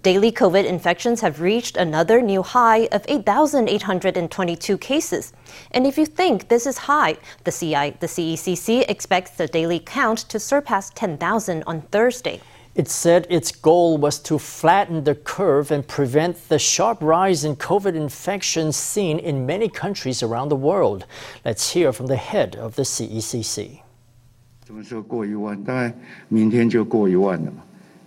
[0.00, 5.33] Daily COVID infections have reached another new high of 8,822 cases.
[5.71, 10.19] And if you think this is high, the, CI, the CECC expects the daily count
[10.29, 12.39] to surpass 10,000 on Thursday.
[12.73, 17.57] It said its goal was to flatten the curve and prevent the sharp rise in
[17.57, 21.05] COVID infections seen in many countries around the world.
[21.43, 23.81] Let's hear from the head of the CECC.
[24.65, 25.61] 什么时候过一万？
[25.65, 25.93] 大概
[26.29, 27.61] 明天就过一万了嘛，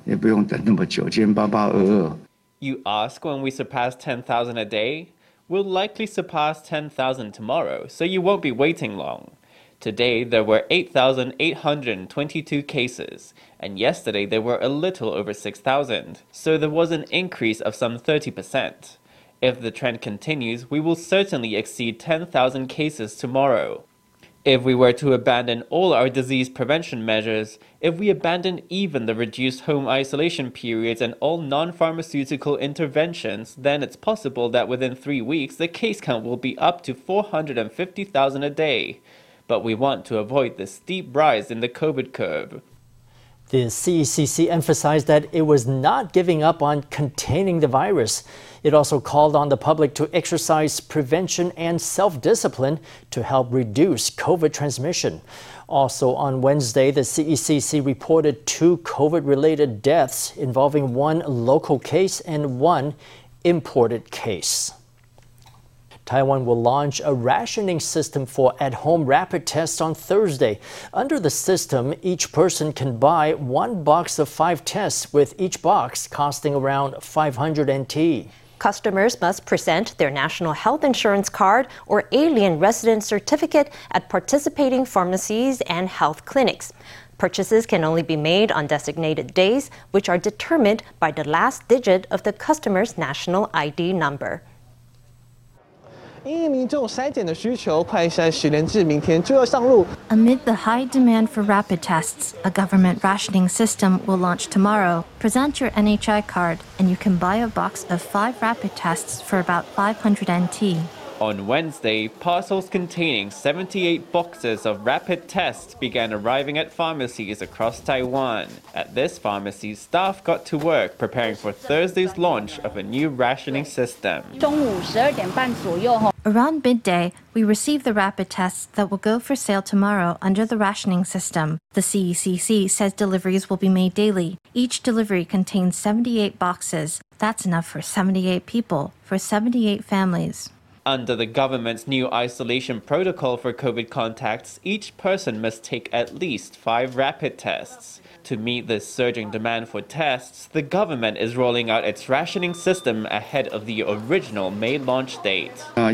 [0.05, 1.07] 也不用等那么久。
[1.10, 2.18] 今天八八二二。
[2.60, 5.13] You ask when we surpass 10,000 a day?
[5.48, 9.31] We'll likely surpass 10,000 tomorrow, so you won't be waiting long.
[9.80, 16.70] Today there were 8,822 cases, and yesterday there were a little over 6,000, so there
[16.70, 18.98] was an increase of some 30%.
[19.41, 23.86] If the trend continues, we will certainly exceed 10,000 cases tomorrow.
[24.45, 29.15] If we were to abandon all our disease prevention measures, if we abandon even the
[29.15, 35.23] reduced home isolation periods and all non pharmaceutical interventions, then it's possible that within three
[35.23, 39.01] weeks the case count will be up to 450,000 a day.
[39.49, 42.61] But we want to avoid the steep rise in the COVID curve.
[43.55, 48.24] The CECC emphasized that it was not giving up on containing the virus.
[48.65, 52.80] It also called on the public to exercise prevention and self discipline
[53.13, 55.21] to help reduce COVID transmission.
[55.69, 62.59] Also on Wednesday, the CECC reported two COVID related deaths involving one local case and
[62.59, 62.96] one
[63.45, 64.72] imported case.
[66.05, 70.61] Taiwan will launch a rationing system for at home rapid tests on Thursday.
[70.93, 76.06] Under the system, each person can buy one box of five tests, with each box
[76.06, 78.28] costing around 500 NT.
[78.59, 85.61] Customers must present their national health insurance card or alien resident certificate at participating pharmacies
[85.62, 86.72] and health clinics.
[87.19, 92.06] Purchases can only be made on designated days, which are determined by the last digit
[92.11, 94.43] of the customer's national ID number.
[96.25, 99.86] 因应民众筛检的需求，快筛十连制明天就要上路。
[100.09, 105.06] Amid the high demand for rapid tests, a government rationing system will launch tomorrow.
[105.22, 109.40] Present your NHI card, and you can buy a box of five rapid tests for
[109.40, 110.78] about 500 NT.
[111.25, 118.47] On Wednesday, parcels containing 78 boxes of rapid tests began arriving at pharmacies across Taiwan.
[118.75, 123.65] At this pharmacy, staff got to work preparing for Thursday's launch of a new rationing
[123.65, 124.23] system.
[126.27, 130.59] Around midday, we received the rapid tests that will go for sale tomorrow under the
[130.59, 131.59] rationing system.
[131.73, 134.37] The CECC says deliveries will be made daily.
[134.53, 137.01] Each delivery contains 78 boxes.
[137.19, 140.51] That's enough for 78 people, for 78 families.
[140.87, 146.59] Under the government's new isolation protocol for COVID contacts, each person must take at least
[146.59, 148.03] five rapid tests.
[148.25, 153.06] To meet this surging demand for tests, the government is rolling out its rationing system
[153.06, 155.65] ahead of the original May launch date.
[155.75, 155.91] Uh,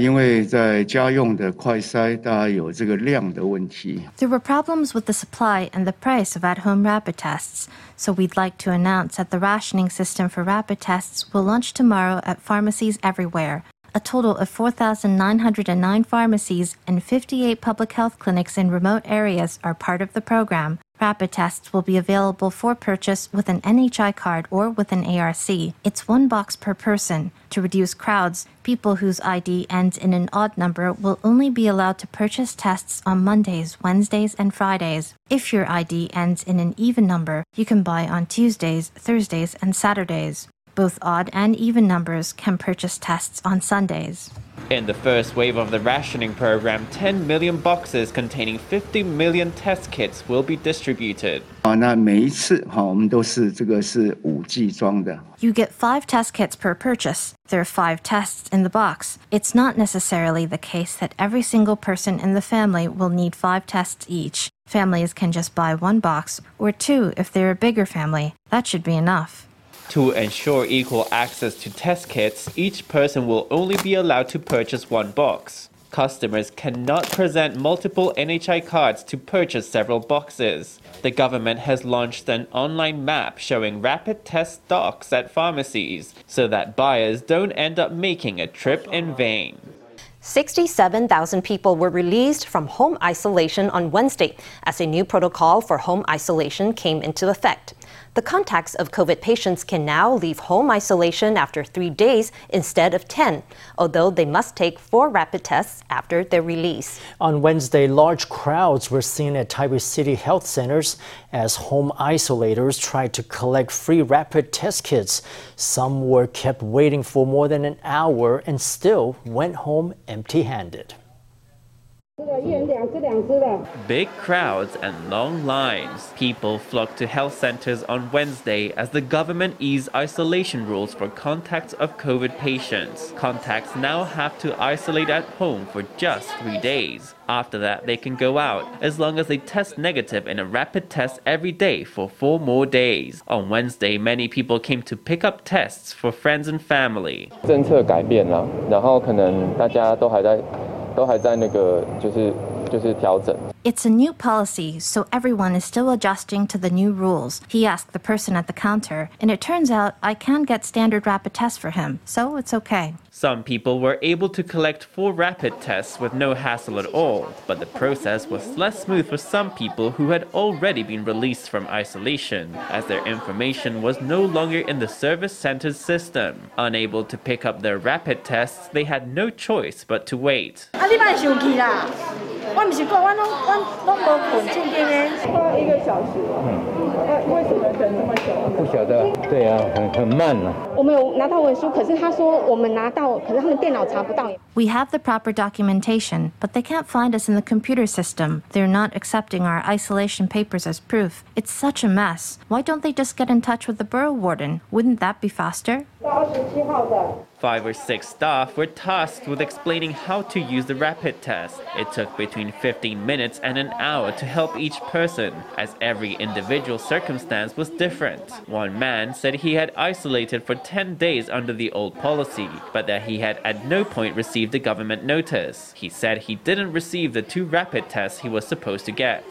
[4.17, 8.37] there were problems with the supply and the price of at-home rapid tests, so we'd
[8.37, 12.99] like to announce that the rationing system for rapid tests will launch tomorrow at pharmacies
[13.05, 13.63] everywhere.
[13.93, 20.01] A total of 4,909 pharmacies and 58 public health clinics in remote areas are part
[20.01, 20.79] of the program.
[21.01, 25.49] Rapid tests will be available for purchase with an NHI card or with an ARC.
[25.83, 27.33] It's one box per person.
[27.51, 31.99] To reduce crowds, people whose ID ends in an odd number will only be allowed
[31.99, 35.15] to purchase tests on Mondays, Wednesdays, and Fridays.
[35.31, 39.75] If your ID ends in an even number, you can buy on Tuesdays, Thursdays, and
[39.75, 40.49] Saturdays.
[40.81, 44.31] Both odd and even numbers can purchase tests on Sundays.
[44.71, 49.91] In the first wave of the rationing program, 10 million boxes containing 50 million test
[49.91, 51.43] kits will be distributed.
[51.67, 51.77] Uh,
[55.39, 57.35] you get five test kits per purchase.
[57.49, 59.19] There are five tests in the box.
[59.31, 63.67] It's not necessarily the case that every single person in the family will need five
[63.67, 64.49] tests each.
[64.67, 68.35] Families can just buy one box, or two if they're a bigger family.
[68.49, 69.47] That should be enough.
[69.91, 74.89] To ensure equal access to test kits, each person will only be allowed to purchase
[74.89, 75.69] one box.
[75.91, 80.79] Customers cannot present multiple NHI cards to purchase several boxes.
[81.03, 86.77] The government has launched an online map showing rapid test stocks at pharmacies so that
[86.77, 89.59] buyers don't end up making a trip in vain.
[90.21, 96.05] 67,000 people were released from home isolation on Wednesday as a new protocol for home
[96.09, 97.75] isolation came into effect.
[98.15, 103.07] The contacts of COVID patients can now leave home isolation after three days instead of
[103.07, 103.45] 10,
[103.79, 107.01] although they must take four rapid tests after their release.
[107.21, 110.97] On Wednesday, large crowds were seen at Taipei City health centers
[111.33, 115.23] as home isolators tried to collect free rapid test kits.
[115.55, 120.95] Some were kept waiting for more than an hour and still went home empty handed.
[123.88, 126.14] Big crowds and long lines.
[126.16, 131.74] People flocked to health centers on Wednesday as the government eased isolation rules for contacts
[131.74, 133.14] of COVID patients.
[133.18, 137.14] Contacts now have to isolate at home for just three days.
[137.28, 140.90] After that, they can go out as long as they test negative in a rapid
[140.90, 143.24] test every day for four more days.
[143.28, 147.30] On Wednesday, many people came to pick up tests for friends and family.
[147.46, 150.40] 政策改变了，然后可能大家都还在
[150.95, 152.33] 都还在那个就是
[152.72, 153.36] 就是调整。
[153.64, 157.42] It's a new policy, so everyone is still adjusting to the new rules.
[157.48, 161.08] He asked the person at the counter, and it turns out I can get standard
[161.08, 162.94] rapid tests for him, so it's okay.
[163.10, 167.60] Some people were able to collect four rapid tests with no hassle at all, but
[167.60, 172.54] the process was less smooth for some people who had already been released from isolation,
[172.70, 176.52] as their information was no longer in the service center's system.
[176.58, 180.70] Unable to pick up their rapid tests, they had no choice but to wait.
[182.56, 182.66] 啊，你莫生气啦！
[182.66, 183.52] 我毋是讲我拢我
[183.86, 184.92] 拢无困，正经的。
[185.32, 186.20] 花一个小时，
[187.08, 188.34] 呃，为什么等这么久？
[188.56, 194.32] 不晓得，对啊，很很慢了、我们有拿到文书，可是他说我们拿到，可是他们电脑查不到。
[194.54, 198.42] We have the proper documentation, but they can't find us in the computer system.
[198.54, 201.24] They're not accepting our isolation papers as proof.
[201.36, 202.38] It's such a mess.
[202.48, 204.62] Why don't they just get in touch with the borough warden?
[204.72, 205.86] Wouldn't that be faster?
[207.41, 211.61] Five or six staff were tasked with explaining how to use the rapid test.
[211.77, 216.79] It took between 15 minutes and an hour to help each person, as every individual
[216.79, 218.31] circumstance was different.
[218.49, 223.03] One man said he had isolated for 10 days under the old policy, but that
[223.03, 225.75] he had at no point received a government notice.
[225.77, 229.25] He said he didn't receive the two rapid tests he was supposed to get.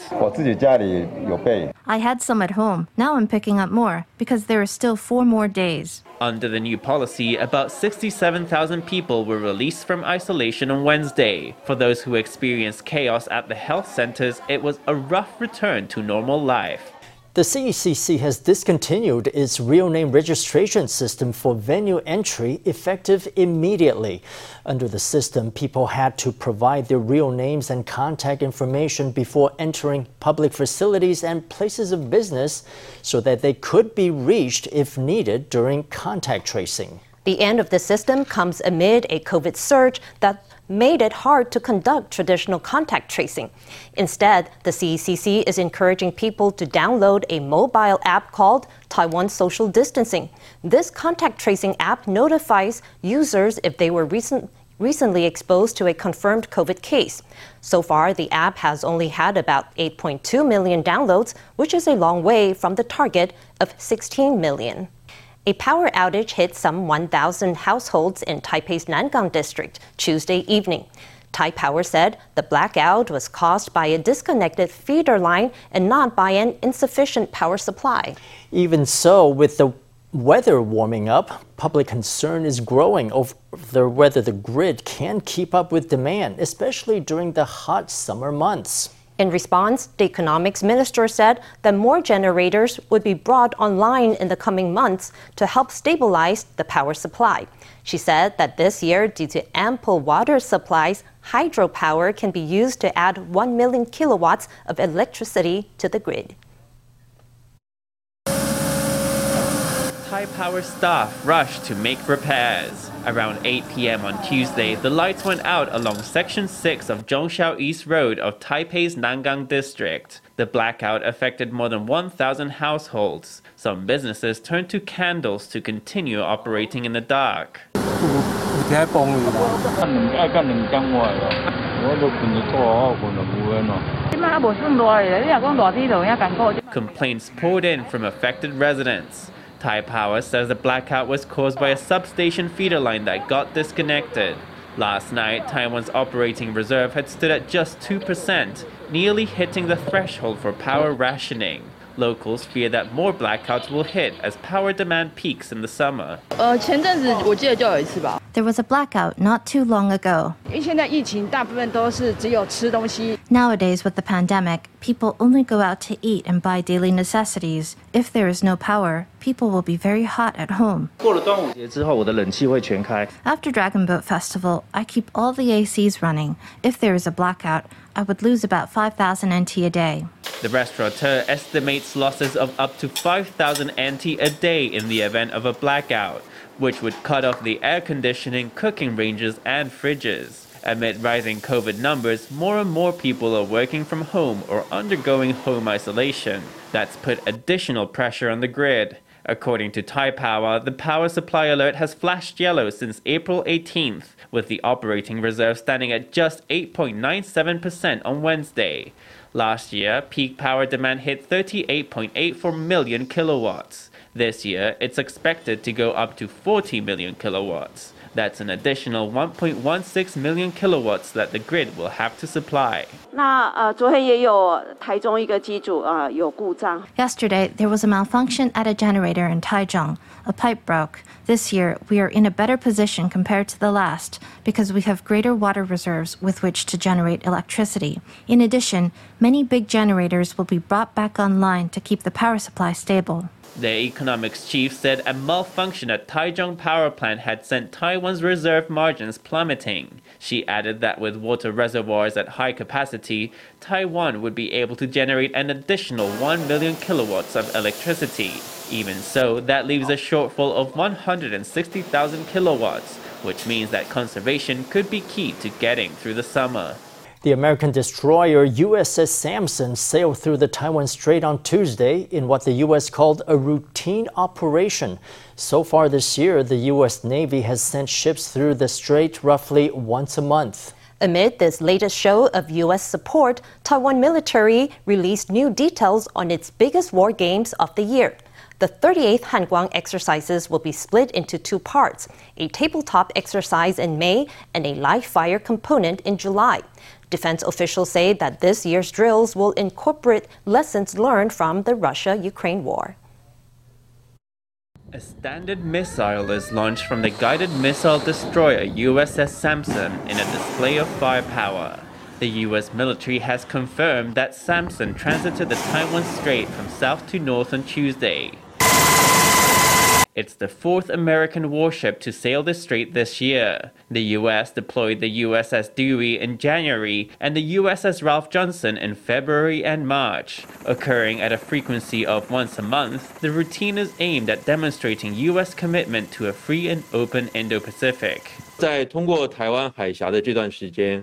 [1.89, 2.87] I had some at home.
[2.97, 6.03] Now I'm picking up more because there are still four more days.
[6.21, 11.55] Under the new policy, about 67,000 people were released from isolation on Wednesday.
[11.65, 16.03] For those who experienced chaos at the health centers, it was a rough return to
[16.03, 16.93] normal life.
[17.39, 24.21] The CECC has discontinued its real name registration system for venue entry effective immediately.
[24.65, 30.05] Under the system, people had to provide their real names and contact information before entering
[30.19, 32.65] public facilities and places of business
[33.01, 36.99] so that they could be reached if needed during contact tracing.
[37.23, 41.59] The end of the system comes amid a COVID surge that made it hard to
[41.59, 43.49] conduct traditional contact tracing.
[43.95, 50.29] Instead, the CECC is encouraging people to download a mobile app called Taiwan Social Distancing.
[50.63, 56.49] This contact tracing app notifies users if they were recent, recently exposed to a confirmed
[56.51, 57.21] COVID case.
[57.61, 62.23] So far, the app has only had about 8.2 million downloads, which is a long
[62.23, 64.87] way from the target of 16 million.
[65.49, 70.85] A power outage hit some 1,000 households in Taipei's Nangang district Tuesday evening.
[71.33, 76.55] Taipower said the blackout was caused by a disconnected feeder line and not by an
[76.61, 78.15] insufficient power supply.
[78.51, 79.73] Even so, with the
[80.13, 83.33] weather warming up, public concern is growing over
[83.89, 88.93] whether the grid can keep up with demand, especially during the hot summer months.
[89.19, 94.37] In response, the economics minister said that more generators would be brought online in the
[94.37, 97.45] coming months to help stabilize the power supply.
[97.83, 102.97] She said that this year, due to ample water supplies, hydropower can be used to
[102.97, 106.33] add 1 million kilowatts of electricity to the grid.
[110.19, 112.91] high power staff rushed to make repairs.
[113.05, 117.85] Around 8 pm on Tuesday, the lights went out along Section 6 of Zhongxiao East
[117.85, 120.19] Road of Taipei's Nangang District.
[120.35, 123.41] The blackout affected more than 1,000 households.
[123.55, 127.61] Some businesses turned to candles to continue operating in the dark.
[136.73, 139.31] Complaints poured in from affected residents.
[139.59, 144.37] Taipower says the blackout was caused by a substation feeder line that got disconnected.
[144.77, 150.53] Last night, Taiwan's operating reserve had stood at just 2%, nearly hitting the threshold for
[150.53, 151.63] power rationing.
[151.97, 156.19] Locals fear that more blackouts will hit as power demand peaks in the summer.
[156.31, 156.57] Uh,
[158.33, 160.33] there was a blackout not too long ago.
[163.31, 167.75] Nowadays, with the pandemic, people only go out to eat and buy daily necessities.
[167.93, 170.89] If there is no power, people will be very hot at home.
[173.25, 176.37] After Dragon Boat Festival, I keep all the ACs running.
[176.63, 180.07] If there is a blackout, I would lose about 5,000 NT a day.
[180.41, 185.45] The restaurateur estimates losses of up to 5,000 NT a day in the event of
[185.45, 186.23] a blackout,
[186.57, 190.48] which would cut off the air conditioning, cooking ranges, and fridges.
[190.63, 195.67] Amid rising COVID numbers, more and more people are working from home or undergoing home
[195.67, 196.43] isolation.
[196.71, 198.97] That's put additional pressure on the grid.
[199.25, 204.59] According to Taipower, the power supply alert has flashed yellow since April 18th, with the
[204.63, 208.91] operating reserve standing at just 8.97% on Wednesday.
[209.33, 213.89] Last year, peak power demand hit 38.84 million kilowatts.
[214.13, 217.93] This year, it's expected to go up to 40 million kilowatts.
[218.19, 222.85] That's an additional 1.16 million kilowatts that the grid will have to supply.
[226.97, 229.97] Yesterday, there was a malfunction at a generator in Taichung.
[230.25, 231.01] A pipe broke.
[231.27, 235.05] This year, we are in a better position compared to the last because we have
[235.05, 238.01] greater water reserves with which to generate electricity.
[238.27, 242.73] In addition, many big generators will be brought back online to keep the power supply
[242.73, 243.29] stable.
[243.57, 249.17] The economics chief said a malfunction at Taichung power plant had sent Taiwan's reserve margins
[249.17, 250.01] plummeting.
[250.17, 255.31] She added that with water reservoirs at high capacity, Taiwan would be able to generate
[255.35, 258.33] an additional 1 million kilowatts of electricity.
[258.71, 265.01] Even so, that leaves a shortfall of 160,000 kilowatts, which means that conservation could be
[265.01, 266.75] key to getting through the summer.
[267.21, 272.53] The American destroyer USS Sampson sailed through the Taiwan Strait on Tuesday in what the
[272.63, 272.89] U.S.
[272.89, 274.97] called a routine operation.
[275.35, 277.03] So far this year, the U.S.
[277.03, 280.73] Navy has sent ships through the strait roughly once a month.
[281.01, 282.83] Amid this latest show of U.S.
[282.83, 288.15] support, Taiwan military released new details on its biggest war games of the year.
[288.59, 294.27] The 38th Hanguang exercises will be split into two parts a tabletop exercise in May
[294.53, 296.61] and a live fire component in July.
[297.09, 302.63] Defense officials say that this year's drills will incorporate lessons learned from the Russia Ukraine
[302.63, 302.95] war.
[304.93, 310.77] A standard missile is launched from the guided missile destroyer USS Sampson in a display
[310.77, 311.79] of firepower.
[312.19, 317.53] The US military has confirmed that Sampson transited the Taiwan Strait from south to north
[317.53, 318.31] on Tuesday.
[320.19, 323.71] It's the fourth American warship to sail the strait this year.
[323.89, 329.63] The US deployed the USS Dewey in January and the USS Ralph Johnson in February
[329.63, 330.45] and March.
[330.65, 335.53] Occurring at a frequency of once a month, the routine is aimed at demonstrating US
[335.53, 338.33] commitment to a free and open Indo Pacific.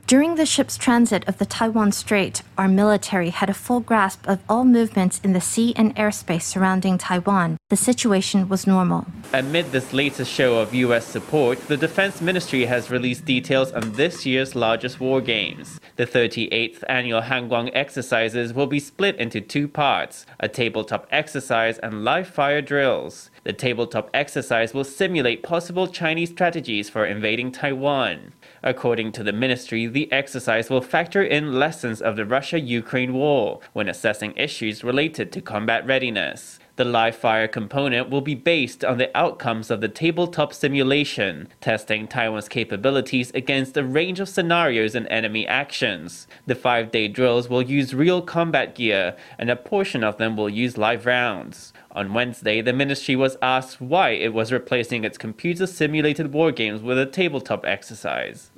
[0.06, 4.40] During the ship's transit of the Taiwan Strait, our military had a full grasp of
[4.46, 7.56] all movements in the sea and airspace surrounding Taiwan.
[7.70, 9.06] The situation was normal.
[9.32, 11.06] Amid this latest show of U.S.
[11.06, 15.80] support, the Defense Ministry has released details on this year's largest war games.
[15.96, 22.04] The 38th annual Hanguang exercises will be split into two parts a tabletop exercise and
[22.04, 23.30] live fire drills.
[23.44, 28.32] The tabletop exercise will simulate possible Chinese strategies for invading Taiwan.
[28.62, 33.60] According to the ministry, the exercise will factor in lessons of the Russia Ukraine war
[33.72, 36.58] when assessing issues related to combat readiness.
[36.76, 42.06] The live fire component will be based on the outcomes of the tabletop simulation, testing
[42.06, 46.26] Taiwan's capabilities against a range of scenarios and enemy actions.
[46.44, 50.50] The five day drills will use real combat gear, and a portion of them will
[50.50, 51.72] use live rounds.
[51.96, 56.82] On Wednesday, the ministry was asked why it was replacing its computer simulated war games
[56.82, 58.50] with a tabletop exercise.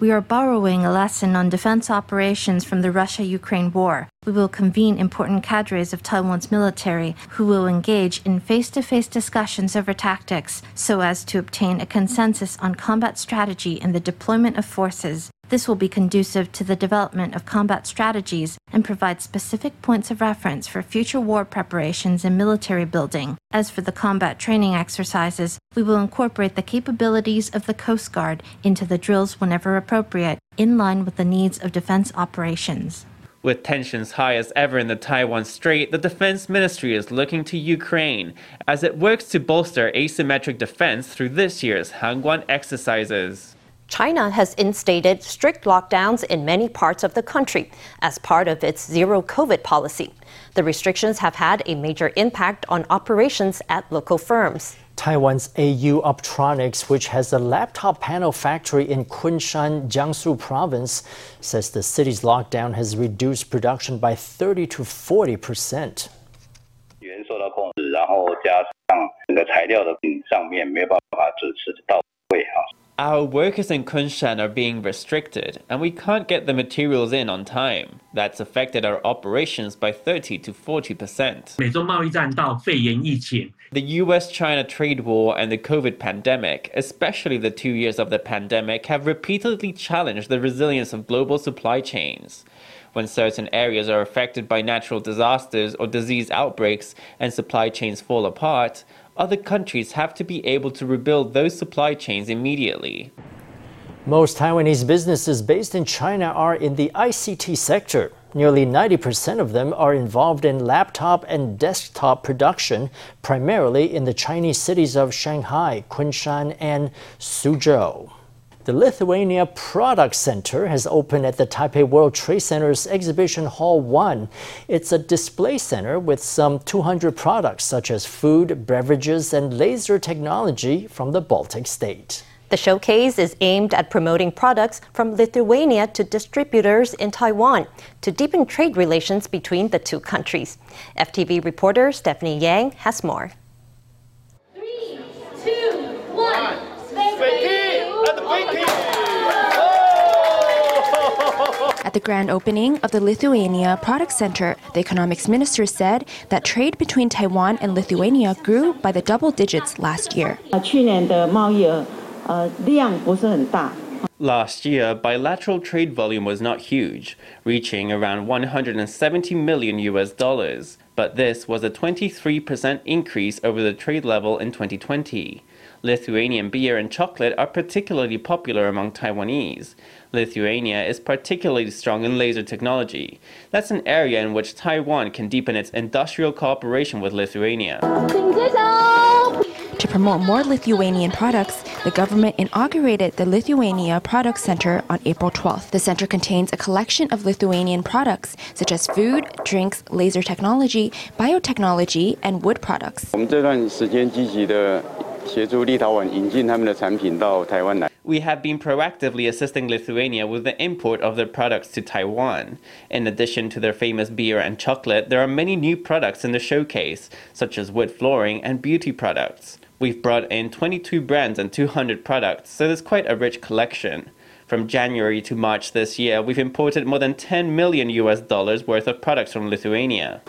[0.00, 4.08] We are borrowing a lesson on defense operations from the Russia Ukraine war.
[4.24, 9.06] We will convene important cadres of Taiwan's military who will engage in face to face
[9.06, 14.56] discussions over tactics so as to obtain a consensus on combat strategy and the deployment
[14.56, 15.30] of forces.
[15.48, 20.20] This will be conducive to the development of combat strategies and provide specific points of
[20.20, 23.38] reference for future war preparations and military building.
[23.52, 28.42] As for the combat training exercises, we will incorporate the capabilities of the Coast Guard
[28.64, 33.06] into the drills whenever appropriate, in line with the needs of defense operations.
[33.42, 37.56] With tensions high as ever in the Taiwan Strait, the Defense Ministry is looking to
[37.56, 38.34] Ukraine
[38.66, 43.55] as it works to bolster asymmetric defense through this year's Hanguang exercises.
[43.88, 47.70] China has instated strict lockdowns in many parts of the country
[48.02, 50.12] as part of its zero COVID policy.
[50.54, 54.76] The restrictions have had a major impact on operations at local firms.
[54.96, 61.02] Taiwan's AU Optronics, which has a laptop panel factory in Kunshan, Jiangsu province,
[61.40, 66.08] says the city's lockdown has reduced production by 30 to 40 percent.
[72.98, 77.44] Our workers in Kunshan are being restricted, and we can't get the materials in on
[77.44, 78.00] time.
[78.14, 81.56] That's affected our operations by 30 to 40 percent.
[83.70, 88.18] The US China trade war and the COVID pandemic, especially the two years of the
[88.18, 92.46] pandemic, have repeatedly challenged the resilience of global supply chains.
[92.94, 98.24] When certain areas are affected by natural disasters or disease outbreaks and supply chains fall
[98.24, 98.84] apart,
[99.16, 103.12] other countries have to be able to rebuild those supply chains immediately.
[104.04, 108.12] Most Taiwanese businesses based in China are in the ICT sector.
[108.34, 112.90] Nearly 90% of them are involved in laptop and desktop production,
[113.22, 118.12] primarily in the Chinese cities of Shanghai, Kunshan, and Suzhou.
[118.66, 124.28] The Lithuania Product Center has opened at the Taipei World Trade Center's Exhibition Hall 1.
[124.66, 130.88] It's a display center with some 200 products such as food, beverages, and laser technology
[130.88, 132.24] from the Baltic state.
[132.48, 137.68] The showcase is aimed at promoting products from Lithuania to distributors in Taiwan
[138.00, 140.58] to deepen trade relations between the two countries.
[140.98, 143.30] FTV reporter Stephanie Yang has more.
[144.56, 144.98] Three,
[145.44, 146.66] two, one.
[151.84, 156.78] At the grand opening of the Lithuania Product Center, the economics minister said that trade
[156.78, 160.38] between Taiwan and Lithuania grew by the double digits last year.
[160.52, 160.60] Uh,
[164.18, 171.16] last year, bilateral trade volume was not huge, reaching around 170 million US dollars, but
[171.16, 175.42] this was a 23% increase over the trade level in 2020.
[175.86, 179.76] Lithuanian beer and chocolate are particularly popular among Taiwanese.
[180.12, 183.20] Lithuania is particularly strong in laser technology.
[183.52, 187.78] That's an area in which Taiwan can deepen its industrial cooperation with Lithuania.
[189.78, 195.70] To promote more Lithuanian products, the government inaugurated the Lithuania Product Center on April 12th.
[195.70, 202.18] The center contains a collection of Lithuanian products such as food, drinks, laser technology, biotechnology,
[202.22, 203.12] and wood products.
[208.04, 212.58] We have been proactively assisting Lithuania with the import of their products to Taiwan.
[212.88, 216.38] In addition to their famous beer and chocolate, there are many new products in the
[216.38, 219.58] showcase, such as wood flooring and beauty products.
[219.80, 224.10] We've brought in 22 brands and 200 products, so there's quite a rich collection.
[224.46, 228.86] From January to March this year, we've imported more than 10 million US dollars worth
[228.86, 230.22] of products from Lithuania.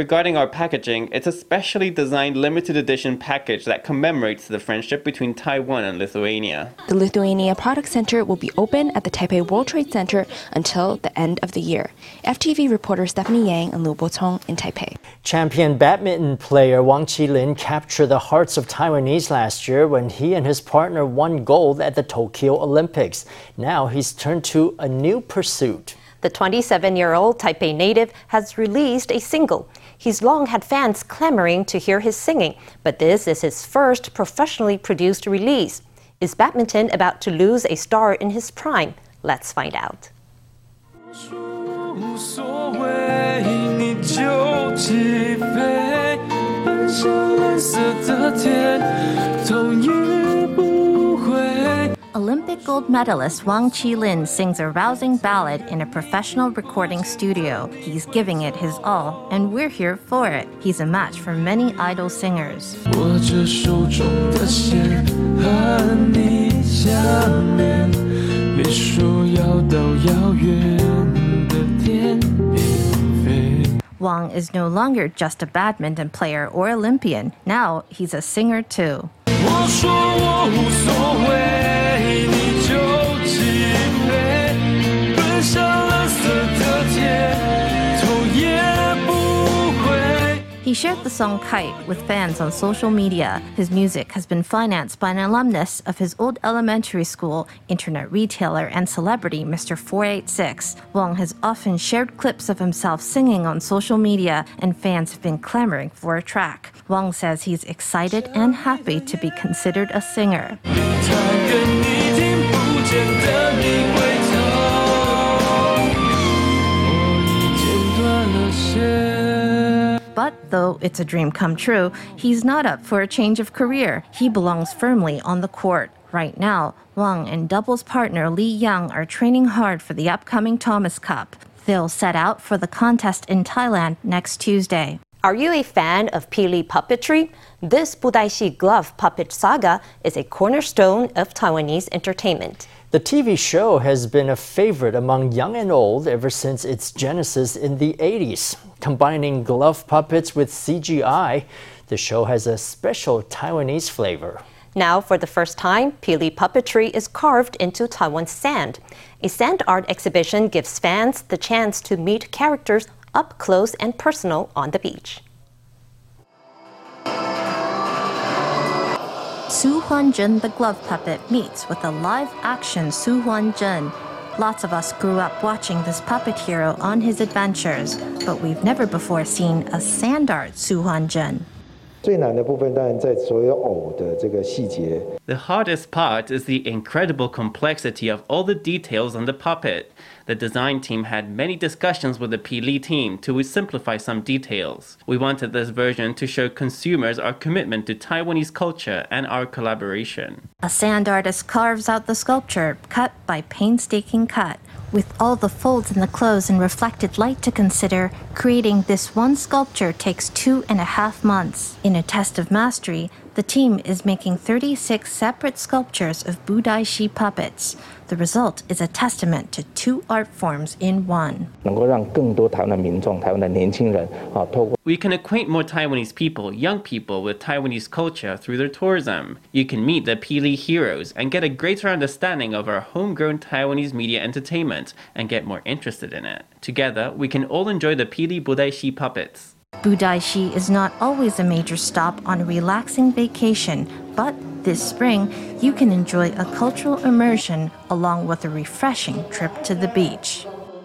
[0.00, 5.34] Regarding our packaging, it's a specially designed limited edition package that commemorates the friendship between
[5.34, 6.72] Taiwan and Lithuania.
[6.88, 11.12] The Lithuania Product Center will be open at the Taipei World Trade Center until the
[11.18, 11.90] end of the year.
[12.24, 14.96] FTV reporter Stephanie Yang and Liu Botong in Taipei.
[15.22, 20.46] Champion badminton player Wang Qilin captured the hearts of Taiwanese last year when he and
[20.46, 23.26] his partner won gold at the Tokyo Olympics.
[23.58, 25.94] Now he's turned to a new pursuit.
[26.22, 29.68] The 27 year old Taipei native has released a single
[30.00, 34.78] He's long had fans clamoring to hear his singing, but this is his first professionally
[34.78, 35.82] produced release.
[36.22, 38.94] Is badminton about to lose a star in his prime?
[39.22, 40.08] Let's find out.
[52.59, 57.67] Olympic gold medalist Wang Qilin sings a rousing ballad in a professional recording studio.
[57.67, 60.45] He's giving it his all, and we're here for it.
[60.59, 62.75] He's a match for many idol singers.
[73.97, 77.31] Wang is no longer just a badminton player or Olympian.
[77.45, 79.09] Now he's a singer too.
[79.47, 80.89] 我说我无所
[81.29, 81.78] 谓，
[90.70, 93.42] He shared the song Kite with fans on social media.
[93.56, 98.68] His music has been financed by an alumnus of his old elementary school, internet retailer,
[98.68, 99.76] and celebrity Mr.
[99.76, 100.76] 486.
[100.92, 105.38] Wang has often shared clips of himself singing on social media, and fans have been
[105.38, 106.72] clamoring for a track.
[106.86, 110.56] Wang says he's excited and happy to be considered a singer.
[120.14, 124.04] But though it's a dream come true, he's not up for a change of career.
[124.12, 125.90] He belongs firmly on the court.
[126.12, 130.98] Right now, Wang and doubles partner Li Yang are training hard for the upcoming Thomas
[130.98, 131.36] Cup.
[131.66, 134.98] They'll set out for the contest in Thailand next Tuesday.
[135.22, 137.30] Are you a fan of Pili puppetry?
[137.60, 142.66] This Budaishi glove puppet saga is a cornerstone of Taiwanese entertainment.
[142.92, 147.54] The TV show has been a favorite among young and old ever since its genesis
[147.54, 148.56] in the 80s.
[148.80, 151.44] Combining glove puppets with CGI,
[151.86, 154.42] the show has a special Taiwanese flavor.
[154.74, 158.80] Now, for the first time, Pili puppetry is carved into Taiwan's sand.
[159.22, 164.50] A sand art exhibition gives fans the chance to meet characters up close and personal
[164.56, 165.20] on the beach.
[169.50, 173.90] Su Huanzhen the glove puppet meets with a live action Su Huanzhen.
[174.38, 178.86] Lots of us grew up watching this puppet hero on his adventures, but we've never
[178.86, 181.40] before seen a sand art Su Huanzhen.
[185.26, 189.92] The hardest part is the incredible complexity of all the details on the puppet.
[190.30, 194.96] The design team had many discussions with the Pili team to simplify some details.
[195.04, 200.48] We wanted this version to show consumers our commitment to Taiwanese culture and our collaboration.
[200.62, 204.60] A sand artist carves out the sculpture, cut by painstaking cut.
[204.92, 209.34] With all the folds in the clothes and reflected light to consider, creating this one
[209.34, 211.76] sculpture takes two and a half months.
[211.82, 217.12] In a test of mastery, the team is making 36 separate sculptures of budai Budaishi
[217.14, 217.76] puppets.
[218.08, 221.52] The result is a testament to two art forms in one.
[224.84, 229.38] We can acquaint more Taiwanese people, young people, with Taiwanese culture through their tourism.
[229.52, 233.92] You can meet the Pili heroes and get a greater understanding of our homegrown Taiwanese
[233.92, 236.44] media entertainment and get more interested in it.
[236.60, 239.54] Together, we can all enjoy the Pili budai Budaishi puppets.
[239.82, 245.72] Budaishi is not always a major stop on a relaxing vacation, but this spring you
[245.72, 250.46] can enjoy a cultural immersion along with a refreshing trip to the beach.